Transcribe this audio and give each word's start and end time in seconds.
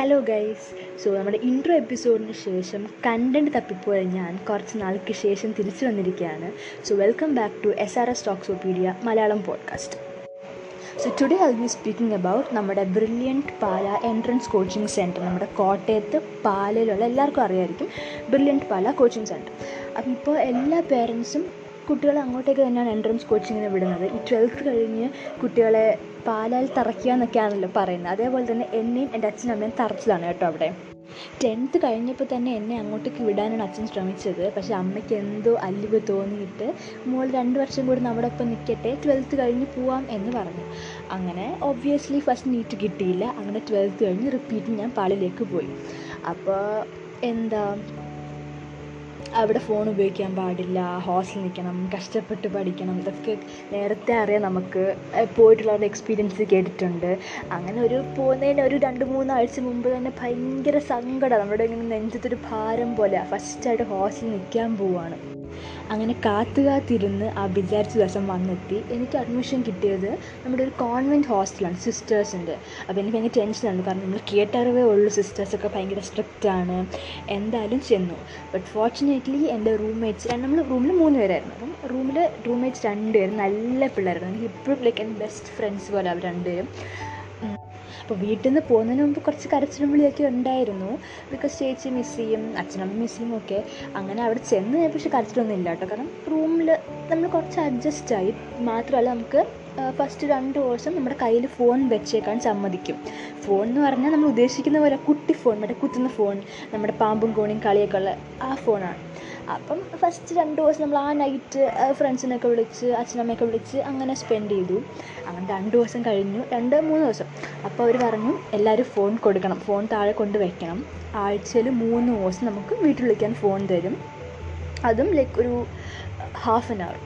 Hello 0.00 0.20
guys 0.20 0.66
so 1.04 1.14
നമ്മുടെ 1.16 1.38
intro 1.42 1.74
എപ്പിസോഡിന് 1.74 2.32
ശേഷം 2.32 2.86
കണ്ടന്റ് 3.06 3.50
തപ്പിപ്പോയ 3.56 4.02
ഞാൻ 4.02 4.38
കുറച്ച് 4.48 4.82
നാൾക്ക് 4.82 5.12
ശേഷം 5.12 5.54
തിരിച്ചു 5.58 5.86
വന്നിരിക്കുകയാണ്. 5.86 6.52
So 6.84 6.94
welcome 6.94 7.34
back 7.34 7.54
to 7.64 7.68
S 7.68 7.98
R 7.98 8.10
S 8.10 8.26
ടോക്സോപീഡിയ 8.26 8.94
Malayalam 9.04 9.42
podcast 9.42 9.96
so 11.00 11.10
today 11.22 11.36
I 11.36 11.52
be 11.52 11.66
speaking 11.66 12.14
about 12.14 12.54
നമ്മുടെ 12.54 12.84
Brilliant 12.84 13.60
Pala 13.62 14.00
entrance 14.04 14.50
coaching 14.50 14.86
centre 14.86 15.20
നമ്മുടെ 15.20 15.48
കോട്ടയത്ത് 15.56 16.20
പാലയിലുള്ള 16.44 17.04
എല്ലാവർക്കും 17.04 17.42
അറിയായിരിക്കും 17.42 17.88
ബ്രില്യന്റ് 18.30 18.64
പാല 18.64 18.90
കോച്ചിങ് 18.90 19.26
സെന്റർ 19.26 19.52
അപ്പം 19.96 20.12
ഇപ്പോൾ 20.12 20.38
എല്ലാ 20.38 20.80
പേരൻസും 20.80 21.44
കുട്ടികളെ 21.90 22.20
അങ്ങോട്ടേക്ക് 22.20 22.60
തന്നെയാണ് 22.60 22.90
എൻട്രൻസ് 22.90 23.26
കോച്ചിങ്ങിന് 23.26 23.66
വിടുന്നത്. 23.66 24.04
ഈ 24.04 24.18
ട്വൽത്ത് 24.30 24.66
കഴിഞ്ഞ് 24.66 25.08
കുട്ടികളെ 25.42 25.98
പാലായിൽ 26.26 26.68
തറയ്ക്കുക 26.78 27.12
എന്നൊക്കെയാണല്ലോ 27.12 27.70
പറയുന്നത്. 27.76 28.12
അതേപോലെ 28.12 28.52
തന്നെ 28.52 28.68
എന്നെയും 28.72 29.10
എന്റെ 29.14 29.28
അച്ഛനും 29.28 29.52
അമ്മയും 29.52 29.72
തറച്ചതാണ് 29.80 30.24
കേട്ടോ 30.26 30.46
അവിടെ. 30.46 30.74
ടെൻത്ത് 31.44 31.78
കഴിഞ്ഞപ്പോൾ 31.78 32.26
തന്നെ 32.36 32.54
എന്നെ 32.54 32.78
അങ്ങോട്ടേക്ക് 32.78 33.22
വിടാനാണ് 33.22 33.62
അച്ഛൻ 33.62 33.86
ശ്രമിച്ചത്. 33.86 34.52
പക്ഷേ 34.56 34.74
അമ്മയ്ക്ക് 34.74 35.14
എന്തോ 35.14 35.54
അലിവ് 35.54 36.00
തോന്നിയിട്ട് 36.08 36.74
മോൾ 37.06 37.30
രണ്ട് 37.30 37.58
വർഷം 37.58 37.86
കൂടി 37.86 38.00
നമ്മുടെ 38.00 38.26
ഒപ്പം 38.26 38.48
നിൽക്കട്ടെ 38.48 38.98
ട്വൽത്ത് 39.04 39.38
കഴിഞ്ഞ് 39.38 39.66
പോവാം 39.66 40.06
എന്ന് 40.10 40.32
പറഞ്ഞു. 40.32 40.64
അങ്ങനെ 41.10 41.58
ഒബ്വിയസ്ലി 41.62 42.18
ഫസ്റ്റ് 42.18 42.52
നീറ്റ് 42.52 42.76
കിട്ടിയില്ല. 42.82 43.24
അങ്ങനെ 43.24 43.62
ട്വൽത്ത് 43.70 44.04
കഴിഞ്ഞ് 44.04 44.32
റിപ്പീറ്റ് 44.32 44.66
ഞാൻ 44.66 44.90
പാളിലേക്ക് 44.90 45.44
പോയി. 45.44 45.70
അപ്പോൾ 46.28 46.84
എന്താ 47.24 47.76
അവിടെ 49.38 49.58
ഫോൺ 49.58 49.88
ഉപയോഗിക്കാൻ 49.88 50.36
പാടില്ല 50.36 50.78
ഹോസ്റ്റലിൽ 51.06 51.42
നിൽക്കണം 51.44 51.90
കഷ്ടപ്പെട്ട് 51.94 52.48
പഠിക്കണം 52.54 52.96
ഇതൊക്കെ 53.02 53.34
നേരത്തെ 53.72 54.12
അറിയാം 54.22 54.42
നമുക്ക്. 54.42 54.84
പോയിട്ടുള്ളവരുടെ 55.36 55.88
എക്സ്പീരിയൻസ് 55.90 56.46
കേട്ടിട്ടുണ്ട്. 56.52 57.10
അങ്ങനെ 57.56 57.80
ഒരു 57.86 57.98
പോകുന്നതിന് 58.18 58.62
ഒരു 58.68 58.78
രണ്ട് 58.86 59.04
മൂന്നാഴ്ച 59.04 59.60
മുമ്പ് 59.60 59.88
തന്നെ 59.96 60.12
ഭയങ്കര 60.20 60.78
സങ്കടം. 60.92 61.38
നമ്മുടെ 61.42 61.64
ഇങ്ങനെ 61.64 61.88
നെഞ്ചത്തൊരു 61.94 62.38
ഭാരം 62.50 62.96
പോലെ 62.96 63.20
ഫസ്റ്റായിട്ട് 63.32 63.86
ഹോസ്റ്റലിൽ 63.92 64.32
നിൽക്കാൻ 64.36 64.76
പോവാണ്. 64.76 65.18
അങ്ങനെ 65.92 66.14
കാത്തു 66.26 66.60
കാത്തിരുന്ന് 66.66 67.26
ആ 67.40 67.44
വിചാരിച്ച 67.58 67.94
ദിവസം 67.98 68.24
വന്നെത്തി. 68.32 68.78
എനിക്ക് 68.96 69.16
അഡ്മിഷൻ 69.22 69.60
കിട്ടിയത് 69.68 70.10
നമ്മുടെ 70.44 70.62
ഒരു 70.66 70.72
കോൺവെന്റ് 70.82 71.28
ഹോസ്റ്റലാണ് 71.32 71.78
സിസ്റ്റേഴ്സിന്റെ 71.86 72.54
അപ്പോൾ 72.88 73.00
എനിക്ക് 73.00 73.16
ഭയങ്കര 73.16 73.34
ടെൻഷനാണ് 73.40 73.84
കാരണം 73.86 74.04
നമ്മൾ 74.06 74.20
കേട്ടറിവേ 74.32 74.84
ഉള്ളൂ 74.92 75.10
സിസ്റ്റേഴ്സൊക്കെ 75.18 75.70
ഭയങ്കര 75.76 76.02
സ്ട്രിക്റ്റാണ് 76.08 76.78
എന്തായാലും 77.38 77.80
ചെന്നു. 77.90 78.18
ബട്ട് 78.54 78.66
ഫോർച്ചുനേറ്റ്ലി 78.74 79.42
എന്റെ 79.56 79.74
റൂംമേറ്റ്സ് 79.76 80.40
നമ്മൾ 80.44 80.60
റൂമിൽ 80.72 80.92
മൂന്ന് 81.02 81.18
പേരായിരുന്നു. 81.22 81.54
അപ്പം 81.58 81.72
റൂമിൽ 81.94 82.18
റൂംമേറ്റ്സ് 82.48 82.84
രണ്ടുപേരും 82.86 83.36
നല്ല 83.44 83.86
പിള്ളേരായിരുന്നു. 83.96 84.34
എനിക്ക് 84.34 84.50
ഇപ്പോഴും 84.54 84.82
ലൈക്ക് 84.88 85.02
എന്റെ 85.06 85.18
ബെസ്റ്റ് 85.24 85.52
ഫ്രണ്ട്സ് 85.58 85.90
പോലെ 85.96 86.10
അവർ 86.14 86.22
രണ്ടുപേരും. 86.30 86.68
അപ്പോൾ 88.10 88.26
വീട്ടിൽ 88.26 88.48
നിന്ന് 88.48 88.60
പോകുന്നതിന് 88.68 89.02
മുമ്പ് 89.02 89.18
കുറച്ച് 89.22 89.48
കരച്ചിലും 89.48 89.92
വിളിയൊക്കെ 89.92 90.24
ഉണ്ടായിരുന്നു. 90.24 90.88
ബിക്കോസ് 91.32 91.58
ചേച്ചി 91.58 91.88
മിസ് 91.88 92.16
ചെയ്യും 92.16 92.54
അച്ഛനമ്മ 92.58 92.94
മിസ് 92.94 93.18
ചെയ്യും 93.18 93.36
ഒക്കെ. 93.36 93.58
അങ്ങനെ 93.96 94.22
അവിടെ 94.22 94.40
ചെന്ന് 94.50 94.88
പക്ഷേ 94.94 95.10
കരച്ചിലൊന്നും 95.14 95.54
ഇല്ല 95.54 95.68
കേട്ടോ. 95.70 95.86
കാരണം 95.86 96.10
റൂമിൽ 96.30 96.70
നമ്മൾ 97.10 97.28
കുറച്ച് 97.28 97.60
അഡ്ജസ്റ്റ് 97.60 98.32
മാത്രമല്ല 98.60 99.08
നമുക്ക് 99.10 99.42
ഫസ്റ്റ് 99.98 100.26
രണ്ട് 100.26 100.58
ദിവസം 100.58 100.96
നമ്മുടെ 100.96 101.16
കയ്യിൽ 101.22 101.46
ഫോൺ 101.46 101.88
വെച്ചേക്കാൻ 101.88 102.40
സമ്മതിക്കും. 102.40 102.96
ഫോൺ 103.44 103.68
എന്ന് 103.68 103.80
പറഞ്ഞാൽ 103.80 104.12
നമ്മൾ 104.12 104.28
ഉദ്ദേശിക്കുന്ന 104.28 104.78
പോലെ 104.80 104.96
കുട്ടി 104.96 105.32
ഫോൺ 105.32 105.60
മറ്റേ 105.60 105.74
കുത്തുന്ന 105.74 106.08
ഫോൺ 106.08 106.42
നമ്മുടെ 106.72 106.92
പാമ്പും 106.92 107.32
കോണിയും 107.32 107.60
കളിയൊക്കെ 107.66 107.96
ഉള്ള 107.96 108.16
ആ 108.42 108.54
ഫോണാണ് 108.54 108.98
അപ്പം 109.54 109.78
ഫസ്റ്റ് 109.96 110.36
രണ്ട് 110.36 110.62
ദിവസം 110.62 110.82
നമ്മൾ 110.82 110.98
ആ 110.98 111.12
നൈറ്റ് 111.12 111.62
ഫ്രണ്ട്സിനൊക്കെ 111.92 112.48
വിളിച്ച് 112.48 112.86
അച്ഛനമ്മയൊക്കെ 112.86 113.44
വിളിച്ച് 113.44 113.78
അങ്ങനെ 113.78 114.14
സ്പെൻഡ് 114.14 114.50
ചെയ്തു. 114.50 114.82
അങ്ങനെ 115.26 115.46
രണ്ട് 115.52 115.70
ദിവസം 115.70 116.02
കഴിഞ്ഞു. 116.02 116.42
രണ്ട് 116.52 116.80
മൂന്ന് 116.80 117.04
ദിവസം. 117.06 117.26
അപ്പോൾ 117.64 117.82
അവർ 117.82 117.96
പറഞ്ഞു 118.04 118.38
എല്ലാവരും 118.52 118.84
ഫോൺ 118.84 119.16
കൊടുക്കണം. 119.16 119.60
ഫോൺ 119.60 119.88
താഴെ 119.92 120.12
കൊണ്ട് 120.12 120.38
വയ്ക്കണം 120.38 120.84
ആഴ്ചയിൽ 121.14 121.70
മൂന്ന് 121.70 122.12
ദിവസം 122.12 122.46
നമുക്ക് 122.46 122.74
വീട്ടിൽ 122.82 123.04
വിളിക്കാൻ 123.04 123.34
ഫോൺ 123.34 123.66
തരും. 123.66 123.96
അതും 124.84 125.12
ലൈക്ക് 125.14 125.40
ഒരു 125.40 125.66
ഹാഫ് 126.36 126.72
ആൻ 126.72 126.82
അവർ 126.82 126.96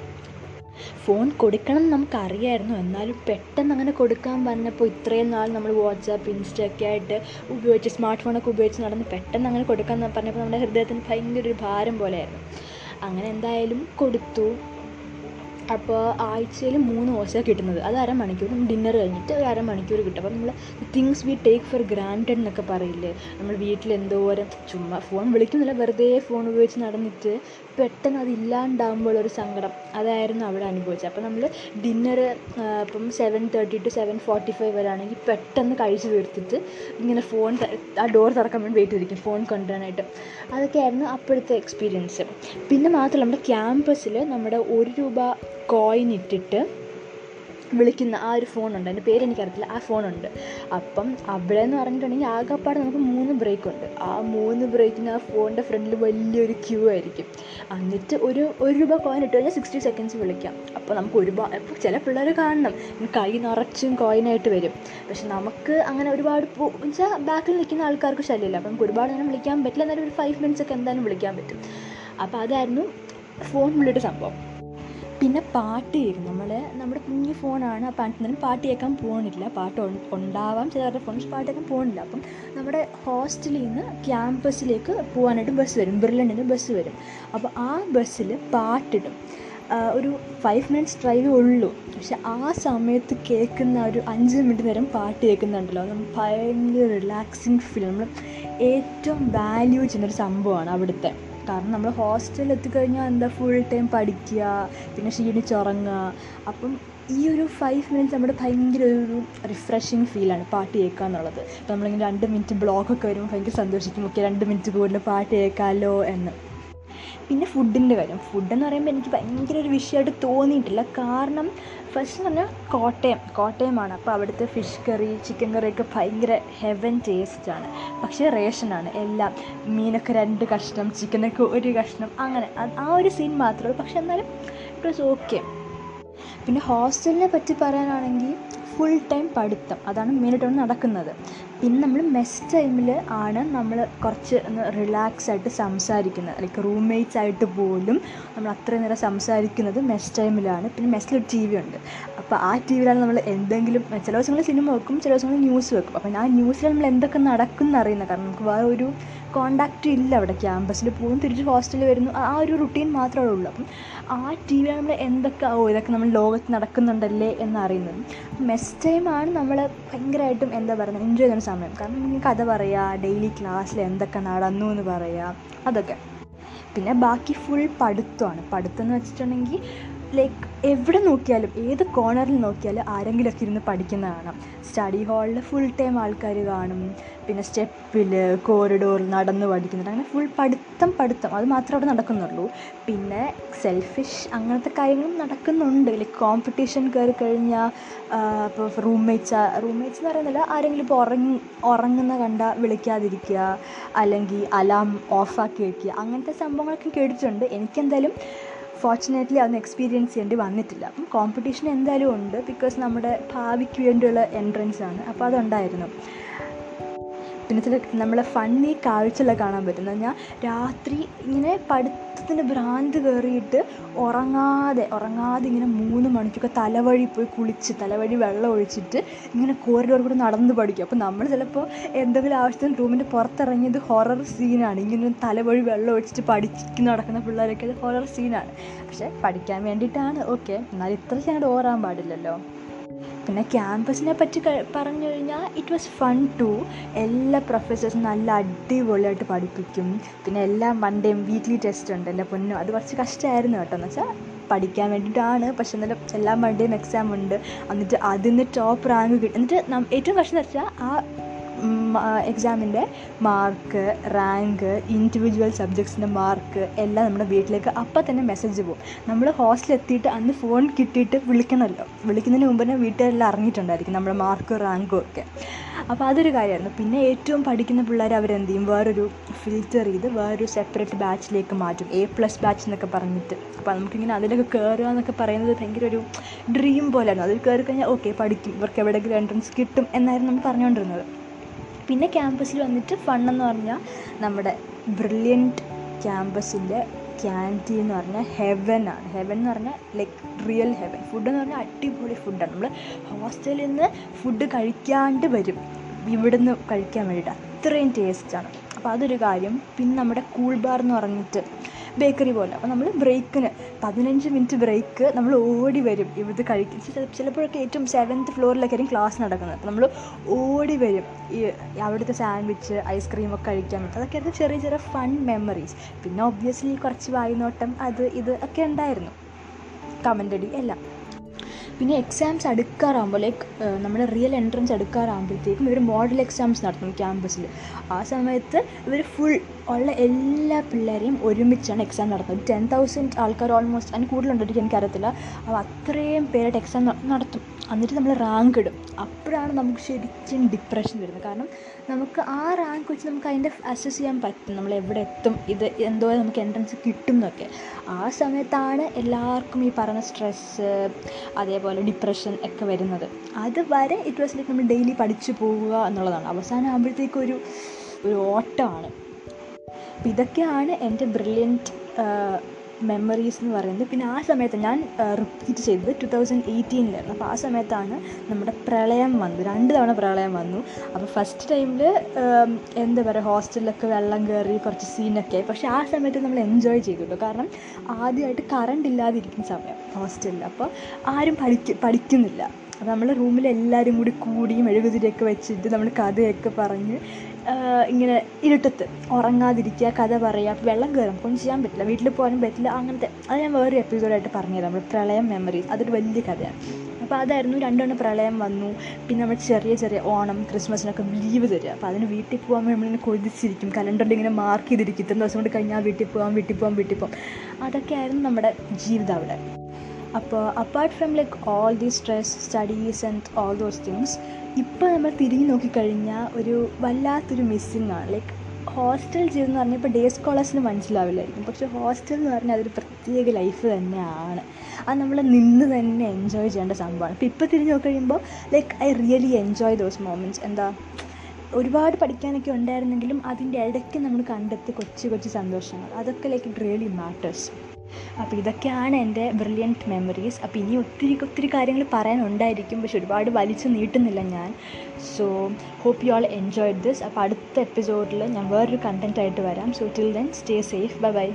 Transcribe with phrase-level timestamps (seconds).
[1.04, 2.74] ഫോൺ കൊടുക്കണം നമുക്കറിയായിരുന്നു.
[2.84, 7.16] എന്നാലും പെട്ടെന്ന് അങ്ങനെ കൊടുക്കാൻ പറഞ്ഞപ്പോൾ ഇത്രയും നാൾ നമ്മൾ വാട്സാപ്പ് ഇൻസ്റ്റൊക്കെ ആയിട്ട്
[7.54, 12.42] ഉപയോഗിച്ച് സ്മാർട്ട് ഫോണൊക്കെ ഉപയോഗിച്ച് നടന്ന് പെട്ടെന്ന് അങ്ങനെ കൊടുക്കാൻ പറഞ്ഞപ്പോൾ നമ്മുടെ ഹൃദയത്തിന് ഭയങ്കര ഒരു ഭാരം പോലെയായിരുന്നു.
[13.06, 14.46] അങ്ങനെ എന്തായാലും കൊടുത്തു.
[15.72, 17.80] അപ്പോൾ ആഴ്ചയിൽ മൂന്ന് ദിവസമാണ് കിട്ടുന്നത്.
[17.80, 20.20] അത് അരമണിക്കൂർ ഡിന്നർ കഴിഞ്ഞിട്ട് ഒരു അരമണിക്കൂർ കിട്ടും.
[20.20, 20.50] അപ്പോൾ നമ്മൾ
[20.96, 23.14] things we take for granted എന്നൊക്കെ പറയില്ലേ?
[23.38, 25.72] നമ്മൾ വീട്ടിൽ എന്തോരം ചുമ്മാ ഫോൺ വിളിക്കുന്നില്ല.
[25.72, 27.40] വെറുതെ ഫോൺ ഉപയോഗിച്ച് നടന്നിട്ട്
[27.78, 29.72] പെട്ടെന്ന് അതില്ലാണ്ടാകുമ്പോൾ ഒരു സങ്കടം.
[29.94, 31.08] അതായിരുന്നു അവിടെ അനുഭവിച്ചത്.
[31.10, 31.50] അപ്പോൾ നമ്മൾ
[31.84, 36.56] ഡിന്നർ ഇപ്പം seven thirty to seven forty five വരാണെങ്കിൽ പെട്ടെന്ന് കഴിച്ച് തീർത്തിട്ട്
[37.00, 37.58] ഇങ്ങനെ ഫോൺ
[38.00, 39.16] ആ ഡോർ തുറക്കാൻ വേണ്ടി വെയിറ്റ് ചെയ്തിരിക്കും.
[39.16, 40.02] ഫോൺ കൊണ്ടുവരാനായിട്ട്.
[40.54, 42.22] അതൊക്കെയായിരുന്നു അപ്പോഴത്തെ എക്സ്പീരിയൻസ്
[42.70, 45.20] പിന്നെ മാത്രമല്ല നമ്മുടെ ക്യാമ്പസിൽ നമ്മുടെ ഒരു രൂപ
[45.70, 46.84] കോയിൻ ഇട്ടിട്ട്
[47.74, 49.66] വിളിക്കുന്ന ആ ഒരു ഫോണുണ്ട് അതിന്റെ പേര് എനിക്കറിയത്തില്ല.
[49.66, 50.28] ആ ഫോണുണ്ട്
[50.74, 53.94] അപ്പം അവിടെ എന്ന് പറഞ്ഞിട്ടുണ്ടെങ്കിൽ ആകെപ്പാടെ നമുക്ക് മൂന്ന് ബ്രേക്ക് ഉണ്ട്.
[54.00, 57.24] ആ മൂന്ന് ബ്രേക്കിന് ആ ഫോണിന്റെ ഫ്രണ്ടിൽ വലിയൊരു ക്യൂ ആയിരിക്കും.
[57.72, 60.56] എന്നിട്ട് ഒരു ഒരു രൂപ കോയിൻ ഇട്ട് കഴിഞ്ഞാൽ സിക്സ്റ്റി സെക്കൻഡ്സ് വിളിക്കാം.
[60.76, 62.72] അപ്പോൾ നമുക്ക് ഒരുപാട് ഇപ്പോൾ ചില പിള്ളേർ കാണണം.
[63.16, 64.70] കൈ നിറച്ചും കോയിനായിട്ട് വരും.
[65.08, 68.56] പക്ഷെ നമുക്ക് അങ്ങനെ ഒരുപാട് വെച്ചാൽ ബാക്കിൽ നിൽക്കുന്ന ആൾക്കാർക്ക് ശല്യമില്ല.
[68.56, 69.84] അപ്പം നമുക്ക് ഒരുപാട് നേരം വിളിക്കാൻ പറ്റില്ല.
[69.84, 71.60] എന്നാലും ഒരു ഫൈവ് മിനിറ്റ്സ് ഒക്കെ എന്തായാലും വിളിക്കാൻ പറ്റും.
[72.22, 72.82] അപ്പോൾ അതായിരുന്നു
[73.52, 74.43] ഫോൺ വിളിയുടെ സംഭവം.
[75.24, 76.48] പിന്നെ പാട്ട് കേൾക്കും നമ്മൾ
[76.78, 79.78] നമ്മുടെ കുഞ്ഞു ഫോണാണ് അപ്പം അന്നേരം പാട്ട് കേൾക്കാൻ പോകണില്ല പാട്ട്
[80.16, 82.20] ഉണ്ടാവാം ചിലവരുടെ ഫോൺ പാട്ട് കേൾക്കാൻ പോകണില്ല അപ്പം
[82.56, 85.96] നമ്മുടെ ഹോസ്റ്റലിൽ നിന്ന് ക്യാമ്പസിലേക്ക് പോകാനായിട്ട് ബസ് വരും.
[86.00, 86.96] ബ്രില്ലണ്ടിന് ബസ് വരും.
[87.34, 89.16] അപ്പോൾ ആ ബസ്സിൽ പാട്ടിടും.
[89.98, 90.10] ഒരു
[90.42, 91.70] ഫൈവ് മിനിറ്റ്സ് ഡ്രൈവ് ഉള്ളൂ.
[91.96, 95.84] പക്ഷെ ആ സമയത്ത് കേൾക്കുന്ന ഒരു അഞ്ച് മിനിറ്റ് നേരം പാട്ട് കേൾക്കുന്നുണ്ടല്ലോ.
[95.92, 98.08] നമ്മൾ ഭയങ്കര റിലാക്സിങ് ഫീൽ നമ്മൾ
[98.72, 101.12] ഏറ്റവും വാല്യൂ ചെയ്യുന്നൊരു സംഭവമാണ് അവിടുത്തെ.
[101.48, 106.12] കാരണം നമ്മൾ ഹോസ്റ്റലിൽ എത്തിക്കഴിഞ്ഞാൽ എന്താ ഫുൾ ടൈം പഠിക്കുക പിന്നെ ക്ഷീണിച്ചുറങ്ങുക
[106.48, 106.72] അപ്പം
[107.10, 111.42] ഈ ഒരു ഫൈവ് മിനിറ്റ്സ് നമ്മുടെ ഭയങ്കര ഒരു റിഫ്രഷിങ് ഫീലാണ് പാട്ട് കേൾക്കുക എന്നുള്ളത്.
[111.70, 114.04] നമ്മളിങ്ങനെ രണ്ട് മിനിറ്റ് ബ്ലോഗൊക്കെ വരുമ്പോൾ ഭയങ്കര സന്തോഷിക്കും.
[114.04, 116.32] ഓക്കെ രണ്ട് മിനിറ്റ് കൂടുതൽ പാട്ട് കേൾക്കാമല്ലോ എന്ന്.
[117.28, 118.18] പിന്നെ ഫുഡിന്റെ കാര്യം.
[118.18, 120.82] ഫുഡെന്ന് പറയുമ്പോൾ എനിക്ക് ഭയങ്കര ഒരു വിഷയമായിട്ട് തോന്നിയിട്ടില്ല.
[120.82, 121.50] കാരണം
[121.92, 123.18] ഫസ്റ്റ് എന്ന് പറഞ്ഞാൽ കോട്ടയം.
[123.36, 123.92] കോട്ടയമാണ്.
[123.92, 127.68] അപ്പോൾ അവിടുത്തെ ഫിഷ് കറി ചിക്കൻ കറിയൊക്കെ ഭയങ്കര ഹെവൻ ടേസ്റ്റാണ്
[128.02, 129.32] പക്ഷേ റേഷനാണ് എല്ലാം
[129.76, 132.48] മീനൊക്കെ രണ്ട് കഷ്ണം ചിക്കനൊക്കെ ഒരു കഷ്ണം അങ്ങനെ.
[132.78, 133.82] ആ ഒരു സീൻ മാത്രമേ ഉള്ളൂ.
[133.82, 134.26] പക്ഷെ എന്നാലും
[134.74, 135.40] ഇറ്റ് വാസ് ഓക്കെ
[136.46, 138.34] പിന്നെ ഹോസ്റ്റലിനെ പറ്റി പറയാനാണെങ്കിൽ
[138.76, 139.76] ഫുൾ ടൈം പഠിത്തം.
[139.86, 141.12] അതാണ് മെയിനായിട്ട് നടക്കുന്നത്.
[141.64, 142.88] പിന്നെ നമ്മൾ മെസ് ടൈമിൽ
[143.24, 146.36] ആണ് നമ്മൾ കുറച്ച് ഒന്ന് റിലാക്സ് ആയിട്ട് സംസാരിക്കുന്നത്.
[146.42, 147.98] ലൈക്ക് റൂംമേറ്റ്സ് ആയിട്ട് പോലും
[148.34, 151.78] നമ്മൾ അത്രയും നേരം സംസാരിക്കുന്നത് മെസ് ടൈമിലാണ് പിന്നെ മെസ്സിലൊരു ടി വി ഉണ്ട്.
[152.20, 155.96] അപ്പോൾ ആ ടി വിയിലാണ് നമ്മൾ എന്തെങ്കിലും ചില ദിവസങ്ങളിൽ സിനിമ വെക്കും ചില ദിവസങ്ങളിൽ ന്യൂസ് വെക്കും.
[156.00, 158.88] അപ്പോൾ ആ ന്യൂസിൽ നമ്മൾ എന്തൊക്കെ നടക്കും കാരണം നമുക്ക് വേറെ ഒരു
[159.36, 162.10] കോണ്ടാക്റ്റ് ഇല്ല അവിടെ ക്യാമ്പസിൽ പോകും തിരിച്ച് ഹോസ്റ്റലിൽ വരുന്നു.
[162.22, 163.50] ആ ഒരു റുട്ടീൻ മാത്രമേ ഉള്ളൂ.
[163.52, 163.66] അപ്പം
[164.16, 168.00] ആ ടി വി നമ്മൾ എന്തൊക്കെ ഓ ഇതൊക്കെ നമ്മൾ ലോകത്ത് നടക്കുന്നുണ്ടല്ലേ എന്നറിയുന്നത്
[168.48, 169.58] മെസ് ടൈമാണ് നമ്മൾ
[169.90, 171.72] ഭയങ്കരമായിട്ടും എന്താ പറയുക എൻജോയ് ചെയ്യുന്ന സമയം.
[171.80, 175.34] കാരണം നമുക്ക് കഥ പറയുക ഡെയിലി ക്ലാസ്സിൽ എന്തൊക്കെ നടന്നു എന്ന് പറയുക
[175.66, 175.96] അതൊക്കെ.
[176.74, 179.58] പിന്നെ ബാക്കി ഫുൾ പഠിത്തമാണ് പഠിത്തം എന്ന് വെച്ചിട്ടുണ്ടെങ്കിൽ
[180.18, 184.36] ലൈക്ക് എവിടെ നോക്കിയാലും ഏത് കോണറിൽ നോക്കിയാലും ആരെങ്കിലുമൊക്കെ ഇരുന്ന് പഠിക്കുന്ന കാണാം
[184.68, 186.80] സ്റ്റഡി ഹാളിൽ ഫുൾ ടൈം ആൾക്കാർ കാണും.
[187.26, 188.12] പിന്നെ സ്റ്റെപ്പിൽ
[188.46, 191.30] കോറിഡോറിൽ നടന്ന് പഠിക്കുന്നുണ്ട് അങ്ങനെ ഫുൾ പഠിത്തം പഠിത്തം.
[191.38, 192.46] അത് മാത്രമേ അവിടെ നടക്കുന്നുള്ളൂ.
[192.86, 193.22] പിന്നെ
[193.62, 195.90] സെൽഫിഷ് അങ്ങനത്തെ കാര്യങ്ങളും നടക്കുന്നുണ്ട്.
[196.00, 197.68] ലൈക്ക് കോമ്പറ്റീഷൻ കയറി കഴിഞ്ഞാൽ
[198.48, 201.36] ഇപ്പോൾ റൂംമേറ്റ്സ് റൂംമേറ്റ്സ് എന്ന് പറയുന്നില്ല ആരെങ്കിലും ഇപ്പോൾ ഉറങ്ങി
[201.72, 203.40] ഉറങ്ങുന്ന കണ്ട വിളിക്കാതിരിക്കുക
[204.02, 204.90] അല്ലെങ്കിൽ അലാം
[205.20, 207.46] ഓഫാക്കി വയ്ക്കുക അങ്ങനത്തെ സംഭവങ്ങളൊക്കെ കേട്ടിട്ടുണ്ട്.
[207.58, 208.14] എനിക്കെന്തായാലും
[208.84, 210.84] ഫോർച്ചുനേറ്റ്ലി അതൊന്നും എക്സ്പീരിയൻസ് ചെയ്യേണ്ടി വന്നിട്ടില്ല.
[210.86, 212.46] അപ്പം കോമ്പറ്റീഷൻ എന്തായാലും ഉണ്ട്.
[212.46, 215.02] ബിക്കോസ് നമ്മുടെ ഭാവിക്ക് വേണ്ടിയുള്ള എൻട്രൻസ് ആണ്.
[215.10, 215.88] അപ്പോൾ അതുണ്ടായിരുന്നു.
[217.48, 219.82] പിന്നെ ചില നമ്മളെ ഫണ്ണി കാഴ്ചകളൊക്കെ കാണാൻ പറ്റും.
[219.82, 220.14] എന്ന് പറഞ്ഞാൽ
[220.46, 223.60] രാത്രി ഇങ്ങനെ പഠിത്തത്തിന് ഭ്രാന്ത് കയറിയിട്ട്
[224.04, 228.98] ഉറങ്ങാതെ ഉറങ്ങാതെ ഇങ്ങനെ മൂന്ന് മണിക്കൊക്കെ തലവഴി പോയി കുളിച്ച് തലവഴി വെള്ളം ഒഴിച്ചിട്ട്
[229.34, 230.84] ഇങ്ങനെ കോറിഡോർ കൂടെ നടന്ന് പഠിക്കും.
[230.86, 231.66] അപ്പോൾ നമ്മൾ ചിലപ്പോൾ
[232.02, 238.52] എന്തെങ്കിലും ആവശ്യത്തിന് റൂമിന്റെ പുറത്തിറങ്ങിയത് ഹൊറർ സീനാണ് ഇങ്ങനെ തലവഴി വെള്ളം ഒഴിച്ചിട്ട് പഠിച്ച് നടക്കുന്ന പിള്ളേരൊക്കെ ഹൊറർ സീനാണ്
[238.88, 240.20] പക്ഷേ പഠിക്കാൻ വേണ്ടിയിട്ടാണ്.
[240.34, 242.34] ഓക്കെ എന്നാൽ ഇത്ര അങ്ങോട്ട് ഓറാൻ പാടില്ലല്ലോ.
[243.26, 244.42] പിന്നെ ക്യാമ്പസിനെ പറ്റി
[244.76, 246.50] പറഞ്ഞു കഴിഞ്ഞാൽ ഇറ്റ് വാസ് ഫൺ ടു
[246.94, 250.00] എല്ലാ പ്രൊഫസേഴ്സും നല്ല അടിപൊളിയായിട്ട് പഠിപ്പിക്കും.
[250.26, 252.10] പിന്നെ എല്ലാ മൺഡേയും വീക്ക്ലി ടെസ്റ്റ് ഉണ്ട്.
[252.10, 253.74] എന്റെ പൊന്നും അത് കുറച്ച് കഷ്ടമായിരുന്നു കേട്ടോ.
[253.76, 254.10] എന്ന് വെച്ചാൽ
[254.50, 257.34] പഠിക്കാൻ വേണ്ടിയിട്ടാണ് പക്ഷെ എന്നാലും എല്ലാ മൺഡേയും എക്സാം ഉണ്ട്.
[257.70, 259.36] എന്നിട്ട് അതിൽ നിന്ന് ടോപ്പ് റാങ്ക് കിട്ടും.
[259.36, 260.90] എന്നിട്ട് ഏറ്റവും കഷ്ടം എന്ന് വെച്ചാൽ ആ
[262.26, 262.82] എക്സാമിന്റെ
[263.22, 263.82] മാർക്ക്
[264.16, 270.32] റാങ്ക് ഇൻഡിവിജ്വൽ സബ്ജക്ട്സിന്റെ മാർക്ക് എല്ലാം നമ്മുടെ വീട്ടിലേക്ക് അപ്പം തന്നെ മെസ്സേജ് പോകും നമ്മൾ ഹോസ്റ്റലിൽ എത്തിയിട്ട് അന്ന്
[270.32, 275.24] ഫോൺ കിട്ടിയിട്ട് വിളിക്കണമല്ലോ വിളിക്കുന്നതിന് മുമ്പ് തന്നെ വീട്ടുകാരെല്ലാം അറിഞ്ഞിട്ടുണ്ടായിരിക്കും നമ്മുടെ മാർക്കും റാങ്കും ഒക്കെ.
[275.90, 276.72] അപ്പോൾ അതൊരു കാര്യമായിരുന്നു.
[276.78, 278.64] പിന്നെ ഏറ്റവും പഠിക്കുന്ന പിള്ളേർ അവരെന്ത് ചെയ്യും?
[278.72, 279.04] വേറൊരു
[279.42, 281.88] ഫിൽറ്റർ ചെയ്ത് വേറൊരു സെപ്പറേറ്റ് ബാച്ചിലേക്ക് മാറ്റും.
[281.92, 283.36] എ പ്ലസ് ബാച്ച് എന്നൊക്കെ പറഞ്ഞിട്ട്.
[283.58, 286.00] അപ്പോൾ നമുക്കിങ്ങനെ അതിലൊക്കെ കയറുക എന്നൊക്കെ പറയുന്നത് ഭയങ്കര ഒരു
[286.56, 288.54] ഡ്രീം പോലെയായിരുന്നു അതിൽ കയറി കഴിഞ്ഞാൽ ഓക്കെ പഠിക്കും.
[288.58, 291.04] ഇവർക്ക് എവിടെയെങ്കിലും എൻട്രൻസ് കിട്ടും എന്നായിരുന്നു നമ്മൾ പറഞ്ഞുകൊണ്ടിരുന്നത്.
[291.88, 293.80] പിന്നെ ക്യാമ്പസിൽ വന്നിട്ട് ഫണ്ണെന്ന് പറഞ്ഞാൽ
[294.20, 294.58] നമ്മുടെ
[294.88, 295.62] ബ്രില്യന്റ്
[296.02, 296.86] ക്യാമ്പസിന്റെ
[297.22, 299.12] ക്യാന്റീൻ എന്ന് പറഞ്ഞാൽ ഹെവൻ ആണ്.
[299.12, 302.70] ഹെവൻ എന്ന് പറഞ്ഞാൽ ലൈക്ക് റിയൽ ഹെവൻ ഫുഡ് എന്ന് പറഞ്ഞാൽ അടിപൊളി ഫുഡാണ് നമ്മൾ
[303.20, 303.88] ഹോസ്റ്റലിൽ നിന്ന്
[304.22, 305.58] ഫുഡ് കഴിക്കാണ്ട് വരും.
[306.08, 309.62] ഇവിടുന്ന് കഴിക്കാൻ വേണ്ടിയിട്ട് അത്രയും ടേസ്റ്റാണ് അപ്പോൾ അതൊരു കാര്യം.
[309.78, 311.42] പിന്നെ നമ്മുടെ കൂൾ ബാർ എന്ന് പറഞ്ഞിട്ട്
[311.98, 312.54] ബേക്കറി പോലെ.
[312.54, 313.48] അപ്പോൾ നമ്മൾ ബ്രേക്കിന്
[313.82, 316.12] പതിനഞ്ച് മിനിറ്റ് ബ്രേക്ക് നമ്മൾ ഓടി വരും.
[316.16, 319.56] ഇവിടുത്തെ കഴിക്കും ചില- ചിലപ്പോഴൊക്കെ ഏറ്റവും സെവൻത്ത് ഫ്ലോറിലൊക്കെയായിരിക്കും ക്ലാസ് നടക്കുന്നത്.
[319.56, 319.88] അപ്പോൾ നമ്മൾ
[320.28, 321.04] ഓടി വരും.
[321.30, 325.74] ഈ അവിടുത്തെ സാൻഡ്വിച്ച് ഐസ്ക്രീമൊക്കെ കഴിക്കാൻ പറ്റും അതൊക്കെ ആയിരുന്നു ചെറിയ ചെറിയ ഫൺ മെമ്മറീസ്
[326.04, 329.10] പിന്നെ ഒബ്വിയസ്ലി കുറച്ച് വായുനോട്ടം അത് ഇത് ഒക്കെ ഉണ്ടായിരുന്നു.
[330.06, 330.93] കമന്റടി എല്ലാം.
[331.78, 333.46] പിന്നെ എക്സാംസ് അടുക്കാറാകുമ്പോൾ ലൈക്ക്
[333.84, 337.44] നമ്മുടെ റിയൽ എൻട്രൻസ് അടുക്കാറാകുമ്പോഴത്തേക്കും ഇവർ മോഡൽ എക്സാംസ് നടത്തും ക്യാമ്പസിൽ
[337.96, 339.34] ആ സമയത്ത് ഇവർ ഫുൾ
[339.72, 342.46] ഉള്ള എല്ലാ പിള്ളേരെയും ഒരുമിച്ചാണ് എക്സാം നടത്തുന്നത്.
[342.50, 345.08] ടെൻ തൗസൻഡ് ആൾക്കാർ ഓൾമോസ്റ്റ് അതിന് കൂടുതലുണ്ടായിരിക്കും എനിക്കറിയത്തില്ല.
[345.44, 347.42] അപ്പോൾ അത്രയും പേരായിട്ട് എക്സാം നടത്തും.
[347.72, 348.74] എന്നിട്ട് നമ്മൾ റാങ്ക് ഇടും.
[349.04, 351.24] അപ്പോഴാണ് നമുക്ക് ശരിക്കും ഡിപ്രഷൻ വരുന്നത്.
[351.26, 351.48] കാരണം
[351.90, 354.52] നമുക്ക് ആ റാങ്ക് വെച്ച് നമുക്ക് അതിന്റെ അസസ് ചെയ്യാൻ പറ്റും.
[354.56, 357.46] നമ്മൾ എവിടെ എത്തും ഇത് എന്തോ നമുക്ക് എൻട്രൻസ് കിട്ടും എന്നൊക്കെ.
[357.88, 360.68] ആ സമയത്താണ് എല്ലാവർക്കും ഈ പറഞ്ഞ സ്ട്രെസ്സ്
[361.40, 363.08] അതേപോലെ ഡിപ്രഷൻ ഒക്കെ വരുന്നത്.
[363.36, 366.24] അതുവരെ ഇറ്റ് വാസ് ലൈക്ക് നമ്മൾ ഡെയിലി പഠിച്ചു പോവുക എന്നുള്ളതാണ്.
[366.24, 367.40] അവസാനം ആകുമ്പോഴത്തേക്കും ഒരു
[368.04, 368.86] ഒരു ഓട്ടമാണ്.
[369.96, 371.84] അപ്പം ഇതൊക്കെയാണ് എന്റെ ബ്രില്യന്റ്
[372.90, 373.88] മെമ്മറീസ് എന്ന് പറയുന്നത്.
[373.92, 374.78] പിന്നെ ആ സമയത്ത് ഞാൻ
[375.20, 377.96] റിപ്പീറ്റ് ചെയ്തത് ടു തൗസൻഡ് എയ്റ്റീനിലായിരുന്നു അപ്പോൾ ആ സമയത്താണ്
[378.30, 380.60] നമ്മുടെ പ്രളയം വന്നു രണ്ട് തവണ പ്രളയം വന്നു.
[380.94, 381.82] അപ്പോൾ ഫസ്റ്റ് ടൈമിൽ
[382.84, 385.46] എന്താ പറയുക ഹോസ്റ്റലിലൊക്കെ വെള്ളം കയറി കുറച്ച് സീനൊക്കെ ആയി.
[385.50, 387.18] പക്ഷേ ആ സമയത്ത് നമ്മൾ എൻജോയ് ചെയ്തിട്ടു.
[387.24, 387.48] കാരണം
[388.04, 390.68] ആദ്യമായിട്ട് കറണ്ട് ഇല്ലാതിരിക്കുന്ന സമയം ഹോസ്റ്റലിൽ അപ്പോൾ
[391.14, 392.42] ആരും പഠിക്ക പഠിക്കുന്നില്ല.
[392.84, 396.96] അപ്പോൾ നമ്മൾ റൂമിൽ എല്ലാവരും കൂടി കൂടിയും മെഴുകുതിരിയൊക്കെ വെച്ചിട്ട് നമ്മൾ കഥയൊക്കെ പറഞ്ഞ്
[397.92, 398.84] ഇങ്ങനെ ഇരുട്ടത്ത്
[399.16, 400.50] ഉറങ്ങാതിരിക്കുക കഥ പറയുക.
[400.54, 401.84] അപ്പോൾ വെള്ളം കയറും ഒന്നും ചെയ്യാൻ പറ്റില്ല.
[401.90, 402.68] വീട്ടിൽ പോകാനും പറ്റില്ല.
[402.80, 404.68] അങ്ങനത്തെ അത് ഞാൻ വേറൊരു എപ്പിസോഡായിട്ട് പറഞ്ഞുതരാം.
[404.68, 406.58] നമ്മൾ പ്രളയം മെമ്മറീസ് അതൊരു വലിയ കഥയാണ്.
[407.02, 408.70] അപ്പോൾ അതായിരുന്നു രണ്ടെണ്ണം പ്രളയം വന്നു.
[409.06, 411.72] പിന്നെ നമ്മൾ ചെറിയ ചെറിയ ഓണം ക്രിസ്മസിനൊക്കെ ലീവ് തരിക.
[411.78, 413.72] അപ്പോൾ അതിന് വീട്ടിൽ പോകാൻ നമ്മളിങ്ങനെ കൊതിച്ചിരിക്കും.
[413.78, 415.04] കലണ്ടറിൽ ഇങ്ങനെ മാർക്ക് ചെയ്തിരിക്കും.
[415.06, 417.18] ഇത്ര ദിവസം കൊണ്ട് കഴിഞ്ഞാൽ വീട്ടിൽ പോകാം വീട്ടിൽ പോകാം വീട്ടിൽ പോകാം
[417.66, 418.52] അതൊക്കെയായിരുന്നു നമ്മുടെ
[418.84, 419.38] ജീവിതം അവിടെ
[420.18, 424.14] അപ്പോൾ apart from like all the stress studies and all those things
[424.62, 428.06] ഇപ്പോൾ നമ്മൾ തിരിഞ്ഞ് നോക്കിക്കഴിഞ്ഞാൽ ഒരു വല്ലാത്തൊരു മിസ്സിങ് ആണ്.
[428.14, 428.32] ലൈക്ക്
[428.74, 431.44] ഹോസ്റ്റൽ ജീവിതം എന്ന് പറഞ്ഞാൽ ഇപ്പോൾ ഡേ സ്കോളേഴ്സിന് മനസ്സിലാവില്ലായിരിക്കും.
[431.48, 434.42] പക്ഷേ ഹോസ്റ്റൽ എന്ന് പറഞ്ഞാൽ അതൊരു പ്രത്യേക ലൈഫ് തന്നെയാണ്.
[434.86, 437.14] അത് നമ്മൾ നിന്ന് തന്നെ എൻജോയ് ചെയ്യേണ്ട സംഭവമാണ്.
[437.16, 438.20] ഇപ്പോൾ ഇപ്പോൾ തിരിഞ്ഞ് നോക്കുമ്പോൾ
[438.54, 440.68] like I really enjoy those moments എന്താ
[441.60, 445.90] ഒരുപാട് പഠിക്കാനൊക്കെ ഉണ്ടായിരുന്നെങ്കിലും അതിന്റെ ഇടയ്ക്ക് നമ്മൾ കണ്ടെത്തിയ കൊച്ചു കൊച്ചു സന്തോഷങ്ങൾ.
[446.02, 447.73] അതൊക്കെ ലൈക്ക് റിയലി മാറ്റേഴ്സ്
[448.20, 452.82] അപ്പോൾ ഇതൊക്കെയാണ് എന്റെ ബ്രില്യന്റ് മെമ്മറീസ് അപ്പോൾ ഇനി ഒത്തിരി ഒത്തിരി കാര്യങ്ങൾ പറയാനുണ്ടായിരിക്കും.
[452.82, 454.50] പക്ഷെ ഒരുപാട് വലിച്ചു നീട്ടുന്നില്ല ഞാൻ.
[455.16, 455.26] So
[455.84, 459.72] hope you all enjoyed this അപ്പോൾ അടുത്ത എപ്പിസോഡിൽ ഞാൻ വേറൊരു കണ്ടന്റായിട്ട് വരാം.
[459.72, 461.28] So till then stay safe bye bye